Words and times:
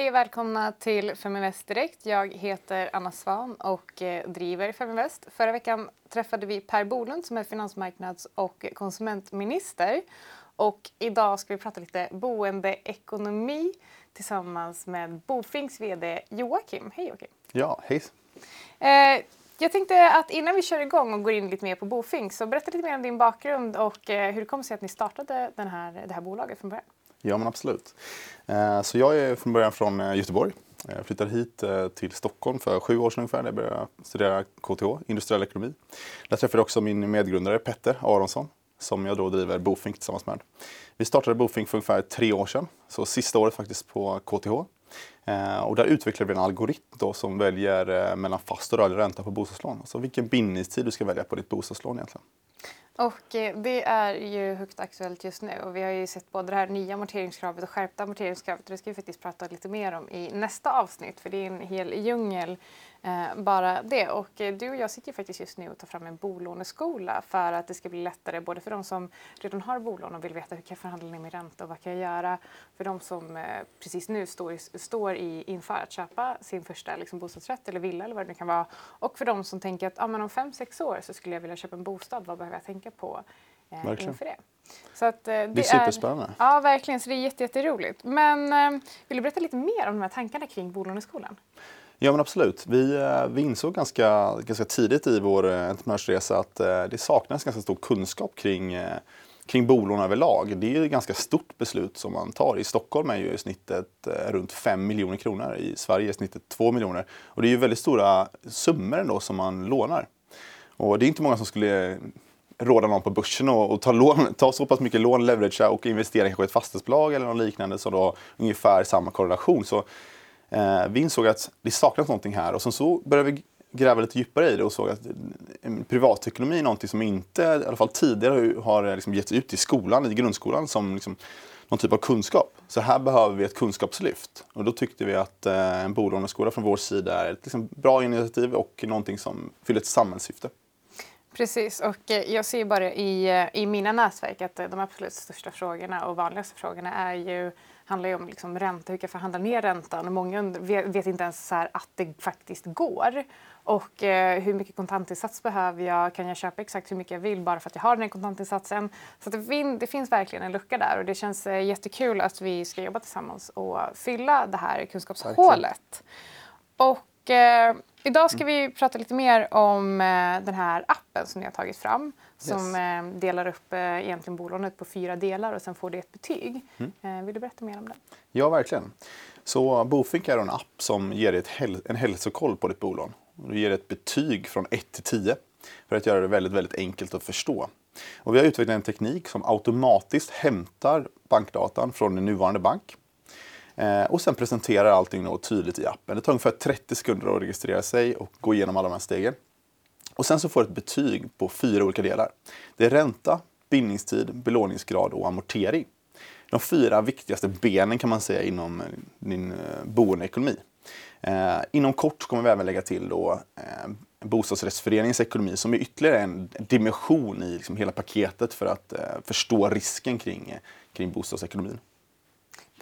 Hej 0.00 0.08
och 0.08 0.14
välkomna 0.14 0.72
till 0.72 1.14
Feminvest 1.14 1.66
Direkt. 1.66 2.06
Jag 2.06 2.34
heter 2.34 2.90
Anna 2.92 3.12
Svan 3.12 3.54
och 3.54 4.02
eh, 4.02 4.28
driver 4.28 4.72
Feminvest. 4.72 5.26
Förra 5.30 5.52
veckan 5.52 5.90
träffade 6.08 6.46
vi 6.46 6.60
Per 6.60 6.84
Bolund 6.84 7.24
som 7.24 7.36
är 7.36 7.44
finansmarknads 7.44 8.28
och 8.34 8.66
konsumentminister. 8.74 10.02
Och 10.56 10.90
idag 10.98 11.40
ska 11.40 11.54
vi 11.54 11.58
prata 11.58 11.80
lite 11.80 12.08
boendeekonomi 12.10 13.72
tillsammans 14.12 14.86
med 14.86 15.20
Bofinks 15.26 15.80
VD 15.80 16.20
Joakim. 16.28 16.90
Hej 16.94 17.08
Joakim! 17.08 17.28
Ja, 17.52 17.80
hej! 17.84 18.02
Eh, 18.78 19.24
jag 19.58 19.72
tänkte 19.72 20.10
att 20.10 20.30
innan 20.30 20.54
vi 20.54 20.62
kör 20.62 20.80
igång 20.80 21.14
och 21.14 21.22
går 21.22 21.32
in 21.32 21.50
lite 21.50 21.64
mer 21.64 21.74
på 21.74 21.86
Bofink 21.86 22.32
så 22.32 22.46
berätta 22.46 22.70
lite 22.70 22.88
mer 22.88 22.94
om 22.94 23.02
din 23.02 23.18
bakgrund 23.18 23.76
och 23.76 24.10
eh, 24.10 24.32
hur 24.32 24.40
det 24.40 24.46
kom 24.46 24.64
sig 24.64 24.74
att 24.74 24.82
ni 24.82 24.88
startade 24.88 25.52
den 25.56 25.68
här, 25.68 26.04
det 26.06 26.14
här 26.14 26.20
bolaget 26.20 26.58
från 26.58 26.70
början. 26.70 26.84
Ja, 27.22 27.38
men 27.38 27.46
absolut. 27.46 27.94
Eh, 28.46 28.82
så 28.82 28.98
jag 28.98 29.18
är 29.18 29.36
från 29.36 29.52
början 29.52 29.72
från 29.72 30.00
eh, 30.00 30.14
Göteborg. 30.14 30.52
Jag 30.88 31.06
flyttade 31.06 31.30
hit 31.30 31.62
eh, 31.62 31.88
till 31.88 32.12
Stockholm 32.12 32.58
för 32.58 32.80
sju 32.80 32.98
år 32.98 33.10
sedan 33.10 33.22
ungefär. 33.22 33.44
Jag 33.44 33.54
började 33.54 33.86
studera 34.02 34.44
KTH, 34.44 34.84
industriell 35.06 35.42
ekonomi. 35.42 35.72
Där 36.28 36.36
träffade 36.36 36.58
jag 36.58 36.62
också 36.62 36.80
min 36.80 37.10
medgrundare 37.10 37.58
Petter 37.58 37.96
Aronsson 38.00 38.48
som 38.78 39.06
jag 39.06 39.16
då 39.16 39.30
driver 39.30 39.58
Bofink 39.58 39.96
tillsammans 39.96 40.26
med. 40.26 40.40
Vi 40.96 41.04
startade 41.04 41.34
Bofink 41.34 41.68
för 41.68 41.78
ungefär 41.78 42.02
tre 42.02 42.32
år 42.32 42.46
sedan, 42.46 42.66
så 42.88 43.06
sista 43.06 43.38
året 43.38 43.54
faktiskt 43.54 43.88
på 43.88 44.20
KTH. 44.24 44.50
Och 45.64 45.76
där 45.76 45.84
utvecklade 45.84 46.32
vi 46.32 46.38
en 46.38 46.44
algoritm 46.44 46.82
då 46.98 47.12
som 47.12 47.38
väljer 47.38 48.16
mellan 48.16 48.38
fast 48.44 48.72
och 48.72 48.78
rörlig 48.78 48.96
ränta 48.96 49.22
på 49.22 49.30
bostadslån. 49.30 49.78
Alltså 49.80 49.98
vilken 49.98 50.26
bindningstid 50.26 50.84
du 50.84 50.90
ska 50.90 51.04
välja 51.04 51.24
på 51.24 51.36
ditt 51.36 51.48
bostadslån 51.48 51.96
egentligen. 51.96 52.22
Och 53.00 53.34
eh, 53.34 53.56
det 53.56 53.84
är 53.84 54.14
ju 54.14 54.54
högt 54.54 54.80
aktuellt 54.80 55.24
just 55.24 55.42
nu 55.42 55.60
och 55.64 55.76
vi 55.76 55.82
har 55.82 55.90
ju 55.90 56.06
sett 56.06 56.32
både 56.32 56.52
det 56.52 56.56
här 56.56 56.66
nya 56.66 56.94
amorteringskravet 56.94 57.62
och 57.62 57.70
skärpta 57.70 58.02
amorteringskravet. 58.02 58.66
Det 58.66 58.78
ska 58.78 58.90
vi 58.90 58.94
faktiskt 58.94 59.20
prata 59.20 59.46
lite 59.46 59.68
mer 59.68 59.92
om 59.92 60.08
i 60.08 60.30
nästa 60.32 60.72
avsnitt 60.72 61.20
för 61.20 61.30
det 61.30 61.36
är 61.36 61.46
en 61.46 61.60
hel 61.60 61.92
djungel 61.92 62.56
Eh, 63.02 63.34
bara 63.36 63.82
det. 63.82 64.08
Och 64.08 64.40
eh, 64.40 64.54
du 64.54 64.70
och 64.70 64.76
jag 64.76 64.90
sitter 64.90 65.08
ju 65.08 65.12
faktiskt 65.12 65.40
just 65.40 65.58
nu 65.58 65.68
och 65.68 65.78
tar 65.78 65.86
fram 65.86 66.06
en 66.06 66.16
bolåneskola 66.16 67.22
för 67.22 67.52
att 67.52 67.66
det 67.68 67.74
ska 67.74 67.88
bli 67.88 68.02
lättare 68.02 68.40
både 68.40 68.60
för 68.60 68.70
de 68.70 68.84
som 68.84 69.10
redan 69.40 69.60
har 69.60 69.78
bolån 69.78 70.14
och 70.14 70.24
vill 70.24 70.34
veta 70.34 70.54
hur 70.54 70.62
kan 70.62 70.74
jag 70.74 70.78
förhandla 70.78 71.08
ner 71.08 71.18
min 71.18 71.30
ränta 71.30 71.64
och 71.64 71.70
vad 71.70 71.80
kan 71.80 71.92
jag 71.92 72.00
göra 72.00 72.38
för 72.76 72.84
de 72.84 73.00
som 73.00 73.36
eh, 73.36 73.44
precis 73.78 74.08
nu 74.08 74.26
står, 74.26 74.78
står 74.78 75.14
i, 75.14 75.42
inför 75.46 75.74
att 75.74 75.92
köpa 75.92 76.38
sin 76.40 76.64
första 76.64 76.96
liksom, 76.96 77.18
bostadsrätt 77.18 77.68
eller 77.68 77.80
villa 77.80 78.04
eller 78.04 78.14
vad 78.14 78.26
det 78.26 78.28
nu 78.28 78.34
kan 78.34 78.46
vara. 78.46 78.66
Och 78.74 79.18
för 79.18 79.24
de 79.24 79.44
som 79.44 79.60
tänker 79.60 79.86
att 79.86 79.98
ah, 80.00 80.06
men 80.06 80.20
om 80.20 80.28
fem 80.28 80.52
sex 80.52 80.80
år 80.80 80.98
så 81.02 81.14
skulle 81.14 81.36
jag 81.36 81.40
vilja 81.40 81.56
köpa 81.56 81.76
en 81.76 81.82
bostad, 81.82 82.26
vad 82.26 82.38
behöver 82.38 82.56
jag 82.56 82.64
tänka 82.64 82.89
på 82.90 83.20
eh, 83.70 84.06
inför 84.06 84.24
det? 84.24 84.36
Så 84.94 85.04
att, 85.04 85.28
eh, 85.28 85.32
det, 85.32 85.46
det 85.46 85.60
är 85.60 85.78
superspännande. 85.78 86.24
Är, 86.24 86.44
ja, 86.44 86.60
verkligen. 86.60 87.00
Så 87.00 87.10
det 87.10 87.16
är 87.16 87.40
jätteroligt. 87.40 88.04
Men 88.04 88.52
eh, 88.52 88.80
vill 89.08 89.16
du 89.16 89.20
berätta 89.20 89.40
lite 89.40 89.56
mer 89.56 89.88
om 89.88 89.94
de 89.94 90.02
här 90.02 90.08
tankarna 90.08 90.46
kring 90.46 90.72
bolåneskolan? 90.72 91.36
Ja 91.98 92.10
men 92.10 92.20
absolut. 92.20 92.66
Vi, 92.66 92.96
eh, 92.96 93.26
vi 93.26 93.42
insåg 93.42 93.74
ganska, 93.74 94.36
ganska 94.40 94.64
tidigt 94.64 95.06
i 95.06 95.20
vår 95.20 95.46
entreprenörsresa 95.50 96.38
att 96.38 96.54
det 96.90 97.00
saknas 97.00 97.44
ganska 97.44 97.62
stor 97.62 97.74
kunskap 97.74 98.34
kring, 98.34 98.78
kring 99.46 99.66
bolån 99.66 100.00
överlag. 100.00 100.56
Det 100.56 100.76
är 100.76 100.84
ett 100.84 100.90
ganska 100.90 101.14
stort 101.14 101.58
beslut 101.58 101.96
som 101.96 102.12
man 102.12 102.32
tar. 102.32 102.58
I 102.58 102.64
Stockholm 102.64 103.10
är 103.10 103.16
ju 103.16 103.38
snittet 103.38 104.08
runt 104.28 104.52
5 104.52 104.86
miljoner 104.86 105.16
kronor. 105.16 105.56
I 105.56 105.76
Sverige 105.76 106.08
är 106.08 106.12
snittet 106.12 106.48
2 106.48 106.72
miljoner. 106.72 107.06
Och 107.12 107.42
det 107.42 107.48
är 107.48 107.50
ju 107.50 107.56
väldigt 107.56 107.78
stora 107.78 108.28
summor 108.48 108.98
ändå 108.98 109.20
som 109.20 109.36
man 109.36 109.66
lånar. 109.66 110.08
Och 110.68 110.98
det 110.98 111.06
är 111.06 111.08
inte 111.08 111.22
många 111.22 111.36
som 111.36 111.46
skulle 111.46 111.98
råda 112.60 112.86
någon 112.86 113.02
på 113.02 113.10
börsen 113.10 113.48
och, 113.48 113.70
och 113.70 113.80
ta, 113.80 113.92
lån, 113.92 114.34
ta 114.34 114.52
så 114.52 114.66
pass 114.66 114.80
mycket 114.80 115.00
lån, 115.00 115.26
leveragea 115.26 115.70
och 115.70 115.86
investera 115.86 116.28
i 116.28 116.34
ett 116.44 116.52
fastighetsbolag 116.52 117.14
eller 117.14 117.26
något 117.26 117.36
liknande 117.36 117.78
som 117.78 117.92
då 117.92 117.98
har 117.98 118.14
ungefär 118.36 118.84
samma 118.84 119.10
korrelation. 119.10 119.64
Så 119.64 119.84
Eh, 120.50 120.88
vi 120.88 121.00
insåg 121.00 121.26
att 121.26 121.50
det 121.62 121.70
saknas 121.70 122.08
någonting 122.08 122.34
här 122.34 122.52
och 122.52 122.62
sen 122.62 122.72
så 122.72 123.02
började 123.04 123.30
vi 123.30 123.42
gräva 123.72 124.00
lite 124.00 124.18
djupare 124.18 124.50
i 124.50 124.56
det 124.56 124.64
och 124.64 124.72
såg 124.72 124.88
att 124.88 125.06
eh, 125.62 125.72
privatekonomi 125.88 126.58
är 126.58 126.62
någonting 126.62 126.88
som 126.88 127.02
inte, 127.02 127.42
i 127.42 127.66
alla 127.66 127.76
fall 127.76 127.88
tidigare, 127.88 128.54
har 128.60 128.84
eh, 128.84 128.94
liksom 128.94 129.14
getts 129.14 129.32
ut 129.32 129.52
i 129.52 129.56
skolan, 129.56 130.12
i 130.12 130.14
grundskolan 130.14 130.68
som 130.68 130.94
liksom 130.94 131.16
någon 131.68 131.78
typ 131.78 131.92
av 131.92 131.96
kunskap. 131.96 132.52
Så 132.68 132.80
här 132.80 132.98
behöver 132.98 133.36
vi 133.36 133.44
ett 133.44 133.54
kunskapslyft. 133.54 134.44
Och 134.52 134.64
då 134.64 134.72
tyckte 134.72 135.04
vi 135.04 135.14
att 135.14 135.46
eh, 135.46 135.84
en 135.84 135.94
bolåneskola 135.94 136.50
från 136.50 136.64
vår 136.64 136.76
sida 136.76 137.26
är 137.26 137.32
ett 137.32 137.40
liksom 137.42 137.68
bra 137.76 138.04
initiativ 138.04 138.54
och 138.54 138.84
någonting 138.88 139.18
som 139.18 139.50
fyller 139.64 139.80
ett 139.80 139.86
samhällssyfte. 139.86 140.48
Precis, 141.32 141.80
och 141.80 142.10
eh, 142.10 142.32
jag 142.32 142.44
ser 142.44 142.64
bara 142.64 142.92
i, 142.92 143.48
i 143.52 143.66
mina 143.66 143.92
nätverk 143.92 144.42
att 144.42 144.56
de 144.56 144.80
absolut 144.80 145.12
största 145.12 145.50
frågorna 145.50 146.06
och 146.06 146.16
vanligaste 146.16 146.60
frågorna 146.60 146.94
är 146.94 147.14
ju 147.14 147.52
handlar 147.90 148.08
ju 148.08 148.14
om 148.14 148.26
liksom 148.26 148.58
ränta, 148.58 148.92
hur 148.92 148.96
kan 148.98 149.06
jag 149.06 149.10
förhandla 149.10 149.38
ner 149.38 149.62
räntan? 149.62 150.06
Och 150.06 150.12
många 150.12 150.42
vet 150.42 151.06
inte 151.06 151.22
ens 151.22 151.48
så 151.48 151.54
att 151.54 151.88
det 151.94 152.22
faktiskt 152.22 152.64
går. 152.66 153.24
Och 153.64 154.02
eh, 154.02 154.42
hur 154.42 154.54
mycket 154.54 154.76
kontantinsats 154.76 155.42
behöver 155.42 155.82
jag? 155.82 156.14
Kan 156.14 156.26
jag 156.26 156.36
köpa 156.36 156.62
exakt 156.62 156.90
hur 156.90 156.96
mycket 156.96 157.10
jag 157.10 157.20
vill 157.20 157.40
bara 157.40 157.60
för 157.60 157.70
att 157.70 157.74
jag 157.74 157.82
har 157.82 157.96
den 157.96 158.02
här 158.02 158.08
kontantinsatsen? 158.08 158.88
Så 159.18 159.30
det, 159.30 159.42
fin 159.42 159.78
det, 159.78 159.86
finns 159.86 160.12
verkligen 160.12 160.44
en 160.44 160.52
lucka 160.52 160.78
där 160.78 160.98
och 160.98 161.04
det 161.04 161.14
känns 161.14 161.46
eh, 161.46 161.64
jättekul 161.64 162.20
att 162.20 162.40
vi 162.40 162.64
ska 162.64 162.82
jobba 162.82 163.00
tillsammans 163.00 163.48
och 163.48 163.78
fylla 163.94 164.46
det 164.46 164.56
här 164.56 164.84
kunskapshålet. 164.84 166.02
Och 166.76 167.30
eh, 167.30 167.76
idag 168.02 168.30
ska 168.30 168.44
vi 168.44 168.70
prata 168.70 168.98
lite 168.98 169.14
mer 169.14 169.54
om 169.54 170.00
eh, 170.00 170.44
den 170.44 170.54
här 170.54 170.84
appen 170.88 171.26
som 171.26 171.40
ni 171.40 171.46
har 171.46 171.52
tagit 171.52 171.76
fram 171.76 172.12
som 172.38 172.66
yes. 172.66 172.76
Eh, 172.76 173.20
delar 173.20 173.46
upp 173.46 173.72
eh, 173.72 173.78
egentligen 173.78 174.36
bolånet 174.36 174.76
på 174.76 174.84
fyra 174.84 175.16
delar 175.16 175.52
och 175.52 175.62
sen 175.62 175.74
får 175.74 175.90
det 175.90 175.98
ett 175.98 176.12
betyg. 176.12 176.60
Mm. 177.02 177.26
Vill 177.26 177.34
du 177.34 177.40
berätta 177.40 177.64
mer 177.64 177.78
om 177.78 177.88
det? 177.88 177.94
Ja, 178.32 178.50
verkligen. 178.50 178.92
Så 179.44 179.84
Bofink 179.84 180.28
är 180.28 180.38
en 180.38 180.50
app 180.50 180.74
som 180.78 181.12
ger 181.12 181.32
dig 181.32 181.42
en 181.84 181.96
hälsokoll 181.96 182.56
på 182.56 182.68
ditt 182.68 182.80
bolån. 182.80 183.14
Du 183.34 183.58
ger 183.58 183.70
ett 183.70 183.88
betyg 183.88 184.46
från 184.46 184.66
1 184.70 184.92
till 184.92 185.02
10 185.02 185.36
för 185.88 185.96
att 185.96 186.06
göra 186.06 186.20
det 186.20 186.28
väldigt, 186.28 186.52
väldigt 186.52 186.74
enkelt 186.74 187.14
att 187.14 187.22
förstå. 187.22 187.68
Och 188.18 188.34
vi 188.34 188.38
har 188.38 188.46
utvecklat 188.46 188.74
en 188.74 188.82
teknik 188.82 189.28
som 189.28 189.44
automatiskt 189.44 190.30
hämtar 190.30 191.08
bankdatan 191.28 191.92
från 191.92 192.14
din 192.14 192.24
nuvarande 192.24 192.60
bank 192.60 192.96
Eh, 193.80 194.04
och 194.04 194.20
sen 194.20 194.34
presenterar 194.34 194.90
allting 194.90 195.24
då 195.24 195.38
tydligt 195.38 195.78
i 195.78 195.86
appen. 195.86 196.16
Det 196.16 196.22
tar 196.22 196.32
ungefär 196.32 196.50
30 196.50 196.94
sekunder 196.94 197.36
att 197.36 197.42
registrera 197.42 197.82
sig 197.82 198.16
och 198.16 198.32
gå 198.40 198.54
igenom 198.54 198.76
alla 198.76 198.88
de 198.88 198.92
här 198.92 198.98
stegen. 198.98 199.34
Och 200.14 200.26
sen 200.26 200.40
så 200.40 200.48
får 200.48 200.60
du 200.60 200.68
ett 200.68 200.74
betyg 200.74 201.38
på 201.38 201.48
fyra 201.48 201.84
olika 201.84 202.02
delar. 202.02 202.30
Det 202.76 202.86
är 202.86 202.90
ränta, 202.90 203.40
bindningstid, 203.70 204.34
belåningsgrad 204.34 205.12
och 205.12 205.28
amortering. 205.28 205.84
De 206.50 206.60
fyra 206.60 207.00
viktigaste 207.00 207.48
benen 207.48 207.98
kan 207.98 208.10
man 208.10 208.20
säga 208.20 208.42
inom 208.42 208.82
din 209.18 209.52
eh, 209.52 209.84
boendeekonomi. 209.84 210.56
Eh, 211.20 211.58
inom 211.72 211.92
kort 211.92 212.22
kommer 212.22 212.42
vi 212.42 212.48
även 212.48 212.66
lägga 212.66 212.82
till 212.82 213.08
då, 213.08 213.40
eh, 213.56 213.90
bostadsrättsföreningens 214.24 215.20
ekonomi 215.20 215.56
som 215.56 215.74
är 215.74 215.78
ytterligare 215.78 216.18
en 216.18 216.48
dimension 216.58 217.42
i 217.42 217.50
liksom 217.50 217.76
hela 217.76 217.92
paketet 217.92 218.54
för 218.54 218.66
att 218.66 218.92
eh, 218.92 218.98
förstå 219.24 219.68
risken 219.68 220.18
kring, 220.18 220.50
eh, 220.50 220.58
kring 220.92 221.12
bostadsekonomin. 221.12 221.78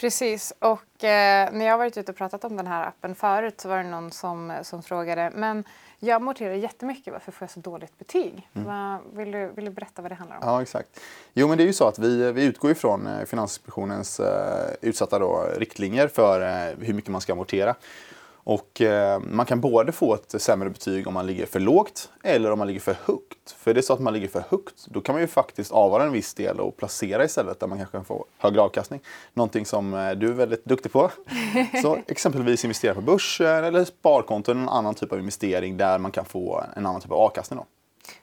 Precis, 0.00 0.53
och 0.59 1.04
eh, 1.04 1.53
när 1.53 1.64
jag 1.64 1.72
har 1.72 1.78
varit 1.78 1.97
ute 1.97 2.12
och 2.12 2.19
pratat 2.19 2.44
om 2.44 2.56
den 2.56 2.66
här 2.66 2.86
appen 2.86 3.14
förut 3.14 3.60
så 3.60 3.69
var 3.69 3.76
det 3.76 3.91
någon 3.91 4.10
som, 4.10 4.53
som 4.62 4.82
frågade 4.82 5.31
men 5.34 5.64
jag 5.98 6.16
amorterar 6.16 6.54
jättemycket, 6.54 7.12
varför 7.12 7.32
får 7.32 7.44
jag 7.44 7.50
så 7.50 7.60
dåligt 7.60 7.98
betyg? 7.98 8.48
Mm. 8.54 8.98
Vill, 9.12 9.32
du, 9.32 9.48
vill 9.54 9.64
du 9.64 9.70
berätta 9.70 10.03
vad 10.03 10.10
det 10.10 10.14
handlar 10.14 10.37
om? 10.37 10.42
Ja, 10.47 10.62
exakt. 10.62 11.00
Jo, 11.32 11.48
men 11.48 11.58
det 11.58 11.64
är 11.64 11.66
ju 11.66 11.72
så 11.72 11.88
att 11.88 11.98
vi, 11.98 12.32
vi 12.32 12.44
utgår 12.44 12.70
ifrån 12.70 13.06
eh, 13.06 13.25
Finansinspektionens 13.25 14.20
eh, 14.20 14.70
utsatta 14.81 15.19
då, 15.19 15.48
riktlinjer 15.56 16.08
för 16.08 16.41
eh, 16.41 16.87
hur 16.87 16.94
mycket 16.94 17.11
man 17.11 17.20
ska 17.20 17.32
amortera. 17.32 17.75
Och 18.48 18.80
eh, 18.80 19.20
man 19.20 19.46
kan 19.46 19.60
både 19.60 19.92
få 19.92 20.14
ett 20.14 20.42
sämre 20.42 20.70
betyg 20.70 21.06
om 21.06 21.14
man 21.14 21.26
ligger 21.26 21.46
för 21.46 21.60
lågt 21.60 22.10
eller 22.22 22.50
om 22.50 22.58
man 22.58 22.68
ligger 22.68 22.80
för 22.80 22.96
högt. 23.04 23.50
För 23.56 23.74
det 23.74 23.80
är 23.80 23.82
så 23.82 23.92
att 23.92 24.00
man 24.00 24.12
ligger 24.12 24.28
för 24.28 24.44
högt, 24.50 24.86
då 24.86 25.00
kan 25.00 25.14
man 25.14 25.22
ju 25.22 25.26
faktiskt 25.26 25.72
avvara 25.72 26.04
en 26.04 26.12
viss 26.12 26.34
del 26.34 26.60
och 26.60 26.76
placera 26.76 27.24
istället 27.24 27.60
där 27.60 27.66
man 27.66 27.78
kanske 27.78 27.96
kan 27.96 28.04
få 28.04 28.24
högre 28.38 28.60
avkastning. 28.60 29.00
Någonting 29.34 29.66
som 29.66 29.94
eh, 29.94 30.10
du 30.10 30.28
är 30.28 30.32
väldigt 30.32 30.64
duktig 30.64 30.92
på. 30.92 31.10
så 31.82 31.98
exempelvis 32.06 32.64
investera 32.64 32.94
på 32.94 33.00
börsen 33.00 33.64
eller 33.64 33.84
sparkonto 33.84 34.50
eller 34.50 34.62
en 34.62 34.68
annan 34.68 34.94
typ 34.94 35.12
av 35.12 35.18
investering 35.18 35.76
där 35.76 35.98
man 35.98 36.10
kan 36.10 36.24
få 36.24 36.64
en 36.76 36.86
annan 36.86 37.00
typ 37.00 37.10
av 37.10 37.18
avkastning. 37.18 37.58
Då. 37.58 37.66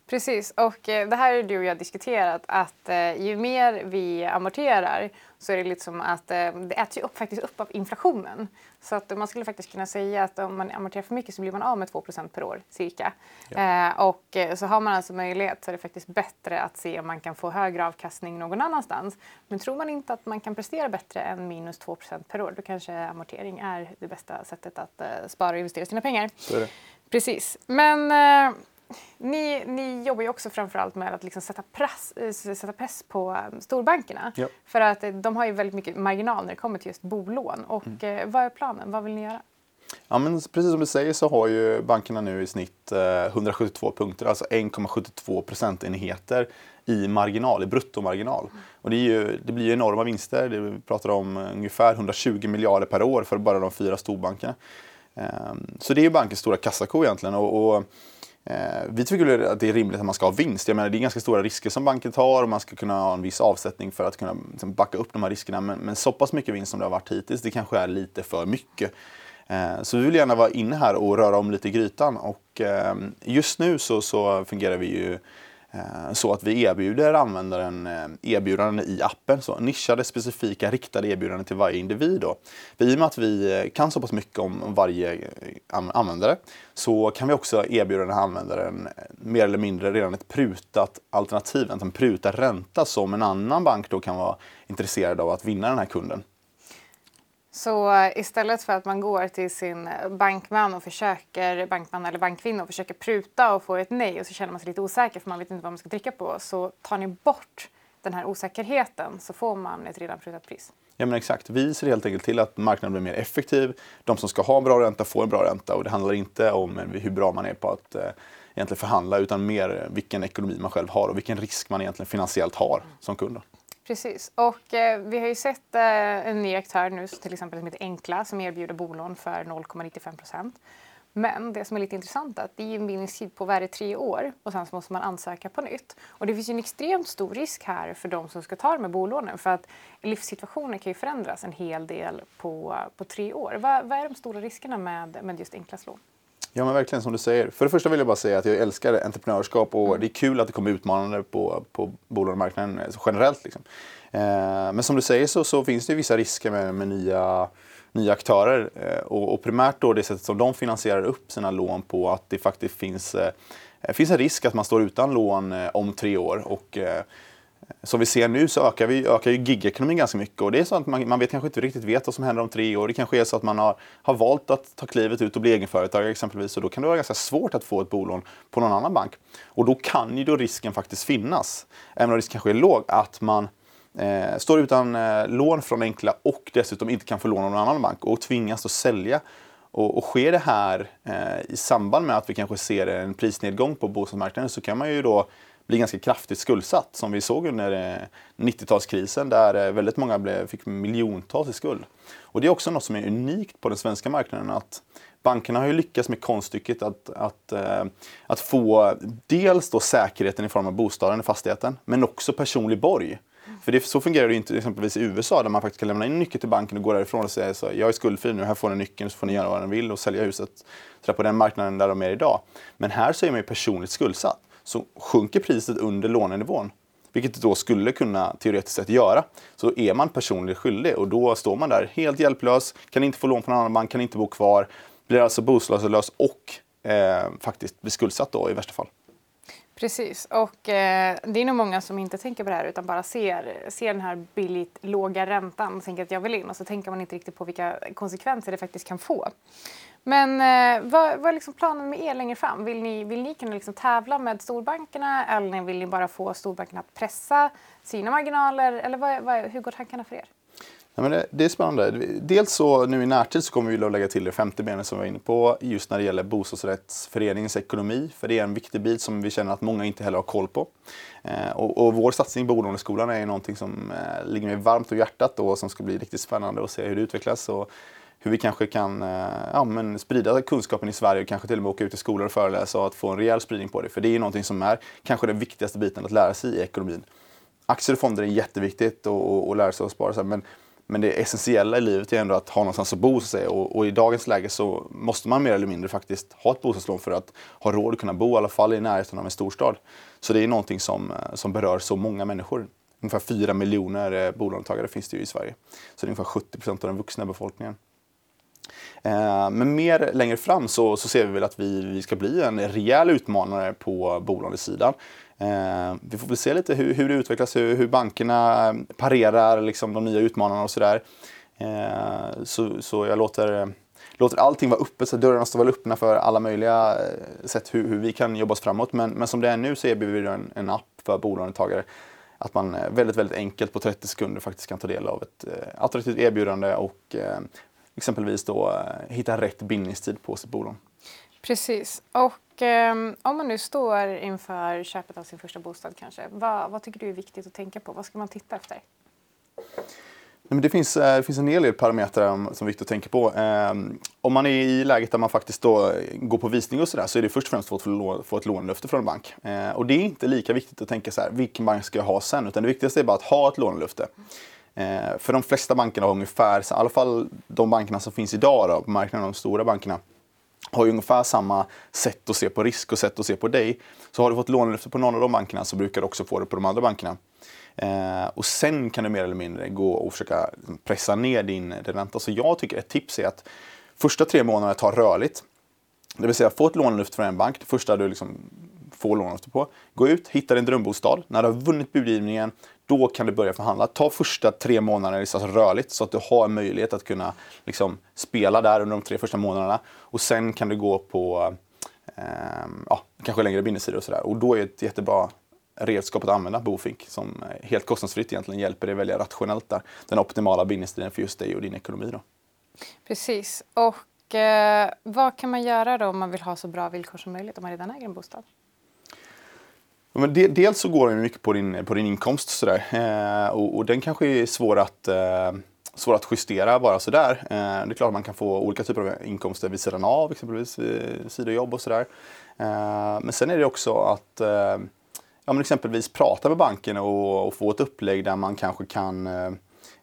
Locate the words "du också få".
376.01-376.39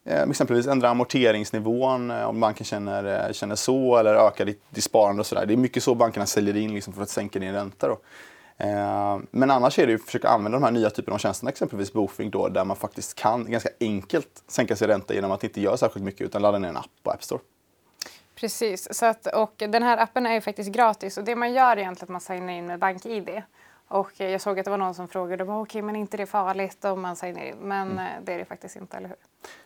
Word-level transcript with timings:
eh 0.05 0.23
exempelvis 0.31 0.67
ändra 0.67 0.89
amorteringsnivån 0.89 2.11
eh, 2.11 2.25
om 2.25 2.41
banken 2.41 2.65
känner, 2.65 3.27
eh, 3.29 3.33
känner 3.33 3.55
så 3.55 3.97
eller 3.97 4.15
öka 4.15 4.45
ditt, 4.45 4.63
ditt 4.71 4.85
sparande 4.85 5.21
och 5.21 5.27
sådär. 5.27 5.47
Det 5.47 5.55
är 5.55 5.57
mycket 5.57 5.83
så 5.83 5.95
bankerna 5.95 6.27
säljer 6.27 6.57
in 6.57 6.75
liksom 6.75 6.93
för 6.93 7.03
att 7.03 7.11
sänka 7.11 7.39
din 7.39 7.53
ränta. 7.53 7.89
Då. 7.89 7.99
Eh, 8.63 9.19
men 9.31 9.51
annars 9.51 9.79
är 9.79 9.87
det 9.87 9.93
ju 9.93 9.97
att 9.97 10.05
försöka 10.05 10.29
använda 10.29 10.59
de 10.59 10.65
här 10.65 10.71
nya 10.71 10.91
typerna 10.91 11.15
av 11.15 11.19
tjänsterna, 11.19 11.51
exempelvis 11.51 11.93
Bofink 11.93 12.33
då, 12.33 12.49
där 12.49 12.65
man 12.65 12.77
faktiskt 12.77 13.15
kan 13.15 13.51
ganska 13.51 13.69
enkelt 13.81 14.43
sänka 14.49 14.77
sin 14.77 14.89
ränta 14.89 15.15
genom 15.15 15.31
att 15.31 15.45
inte 15.45 15.61
göra 15.61 15.77
särskilt 15.77 16.05
mycket 16.05 16.21
utan 16.21 16.43
ladda 16.43 16.59
ner 16.59 16.69
en 16.69 16.77
app 16.77 16.91
på 17.03 17.11
App 17.11 17.25
Store. 17.25 17.41
Precis, 18.35 18.95
så 18.95 19.07
att, 19.07 19.27
och 19.27 19.55
den 19.57 19.83
här 19.83 19.99
appen 19.99 20.27
är 20.27 20.35
ju 20.35 20.41
faktiskt 20.41 20.73
gratis 20.73 21.19
och 21.19 21.25
det 21.25 21.37
man 21.37 21.53
gör 21.53 21.77
är 21.77 21.77
egentligen 21.77 22.05
att 22.05 22.13
man 22.13 22.21
signar 22.21 22.53
in 22.53 22.67
med 22.67 22.79
BankID. 22.79 23.43
Och 23.93 24.13
jag 24.17 24.41
såg 24.41 24.59
att 24.59 24.65
det 24.65 24.71
var 24.71 24.79
någon 24.79 24.95
som 24.95 25.09
frågade 25.09 25.45
okej 25.45 25.55
okay, 25.55 25.83
men 25.83 25.97
inte 25.97 26.17
det 26.17 26.27
farligt 26.27 26.85
om 26.85 27.01
man 27.01 27.17
säger 27.17 27.35
nej. 27.35 27.55
Men 27.61 27.91
mm. 27.91 27.99
Eh, 27.99 28.25
det 28.25 28.33
är 28.33 28.39
det 28.39 28.45
faktiskt 28.45 28.77
inte, 28.77 28.97
eller 28.97 29.09
hur? 29.09 29.17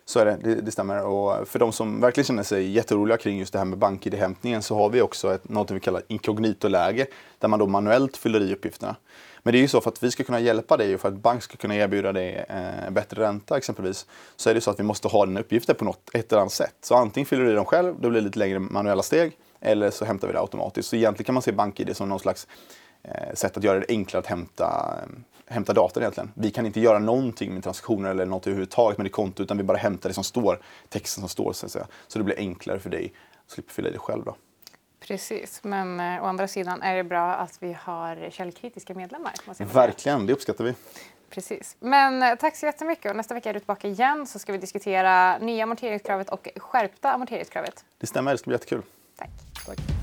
Så 0.05 0.19
är 0.19 0.25
det, 0.25 0.37
det, 0.43 0.55
det, 0.55 0.71
stämmer. 0.71 1.05
Och 1.05 1.47
för 1.47 1.59
de 1.59 1.71
som 1.71 2.01
verkligen 2.01 2.25
känner 2.25 2.43
sig 2.43 2.71
jätteroliga 2.71 3.17
kring 3.17 3.39
just 3.39 3.53
det 3.53 3.59
här 3.59 3.65
med 3.65 3.79
BankID-hämtningen 3.79 4.61
så 4.61 4.75
har 4.75 4.89
vi 4.89 5.01
också 5.01 5.33
ett, 5.33 5.49
något 5.49 5.71
vi 5.71 5.79
kallar 5.79 6.01
inkognito-läge 6.07 7.07
där 7.39 7.47
man 7.47 7.59
då 7.59 7.67
manuellt 7.67 8.17
fyller 8.17 8.41
i 8.41 8.53
uppgifterna. 8.53 8.95
Men 9.43 9.51
det 9.51 9.57
är 9.57 9.61
ju 9.61 9.67
så 9.67 9.81
för 9.81 9.91
att 9.91 10.03
vi 10.03 10.11
ska 10.11 10.23
kunna 10.23 10.39
hjälpa 10.39 10.77
dig 10.77 10.95
och 10.95 11.01
för 11.01 11.07
att 11.07 11.15
bank 11.15 11.43
ska 11.43 11.57
kunna 11.57 11.75
erbjuda 11.75 12.13
dig 12.13 12.45
eh, 12.49 12.89
bättre 12.91 13.21
ränta 13.21 13.57
exempelvis 13.57 14.05
så 14.35 14.49
är 14.49 14.53
det 14.53 14.61
så 14.61 14.71
att 14.71 14.79
vi 14.79 14.83
måste 14.83 15.07
ha 15.07 15.25
den 15.25 15.37
uppgiften 15.37 15.75
på 15.75 15.85
något, 15.85 16.09
ett 16.13 16.31
eller 16.31 16.41
annat 16.41 16.53
sätt. 16.53 16.75
Så 16.81 16.95
antingen 16.95 17.25
fyller 17.25 17.43
du 17.43 17.51
i 17.51 17.55
dem 17.55 17.65
själv, 17.65 17.95
då 17.99 18.09
blir 18.09 18.21
det 18.21 18.25
lite 18.25 18.39
längre 18.39 18.59
manuella 18.59 19.03
steg 19.03 19.37
eller 19.59 19.89
så 19.89 20.05
hämtar 20.05 20.27
vi 20.27 20.33
det 20.33 20.39
automatiskt. 20.39 20.89
Så 20.89 20.95
egentligen 20.95 21.25
kan 21.25 21.33
man 21.33 21.41
se 21.41 21.51
BankID 21.51 21.97
som 21.97 22.09
någon 22.09 22.19
slags 22.19 22.47
sätt 23.33 23.57
att 23.57 23.63
göra 23.63 23.79
det 23.79 23.85
enklare 23.89 24.19
att 24.19 24.27
hämta, 24.27 24.95
hämta 25.47 25.73
data 25.73 25.99
egentligen. 25.99 26.31
Vi 26.33 26.51
kan 26.51 26.65
inte 26.65 26.79
göra 26.79 26.99
någonting 26.99 27.53
med 27.53 27.63
transaktioner 27.63 28.09
eller 28.09 28.25
något 28.25 28.47
överhuvudtaget 28.47 28.97
med 28.97 29.05
ditt 29.05 29.13
konto 29.13 29.43
utan 29.43 29.57
vi 29.57 29.63
bara 29.63 29.77
hämtar 29.77 30.09
det 30.09 30.13
som 30.13 30.23
står, 30.23 30.59
texten 30.89 31.21
som 31.21 31.29
står 31.29 31.53
så 31.53 31.65
att 31.65 31.71
säga. 31.71 31.87
Så 32.07 32.19
det 32.19 32.23
blir 32.23 32.37
enklare 32.37 32.79
för 32.79 32.89
dig 32.89 33.13
att 33.45 33.51
slippa 33.51 33.71
fylla 33.71 33.89
i 33.89 33.91
det 33.91 33.99
själv 33.99 34.23
då. 34.25 34.35
Precis, 34.99 35.59
men 35.63 35.99
eh, 35.99 36.23
å 36.23 36.25
andra 36.25 36.47
sidan 36.47 36.81
är 36.81 36.95
det 36.95 37.03
bra 37.03 37.33
att 37.33 37.57
vi 37.59 37.73
har 37.73 38.29
källkritiska 38.29 38.93
medlemmar. 38.93 39.33
Verkligen, 39.73 40.25
det 40.25 40.33
uppskattar 40.33 40.63
vi. 40.63 40.73
Precis. 41.29 41.75
Men 41.79 42.23
eh, 42.23 42.35
tack 42.35 42.55
så 42.55 42.65
jättemycket 42.65 43.11
och 43.11 43.17
nästa 43.17 43.33
vecka 43.33 43.49
är 43.49 43.53
du 43.53 43.59
tillbaka 43.59 43.87
igen 43.87 44.27
så 44.27 44.39
ska 44.39 44.51
vi 44.51 44.57
diskutera 44.57 45.37
nya 45.37 45.63
amorteringskravet 45.63 46.29
och 46.29 46.47
skärpta 46.55 47.11
amorteringskravet. 47.11 47.85
Det 47.97 48.07
stämmer, 48.07 48.31
det 48.31 48.37
ska 48.37 48.47
bli 48.47 48.55
jättekul. 48.55 48.81
Tack. 49.17 49.29
tack. 49.65 49.96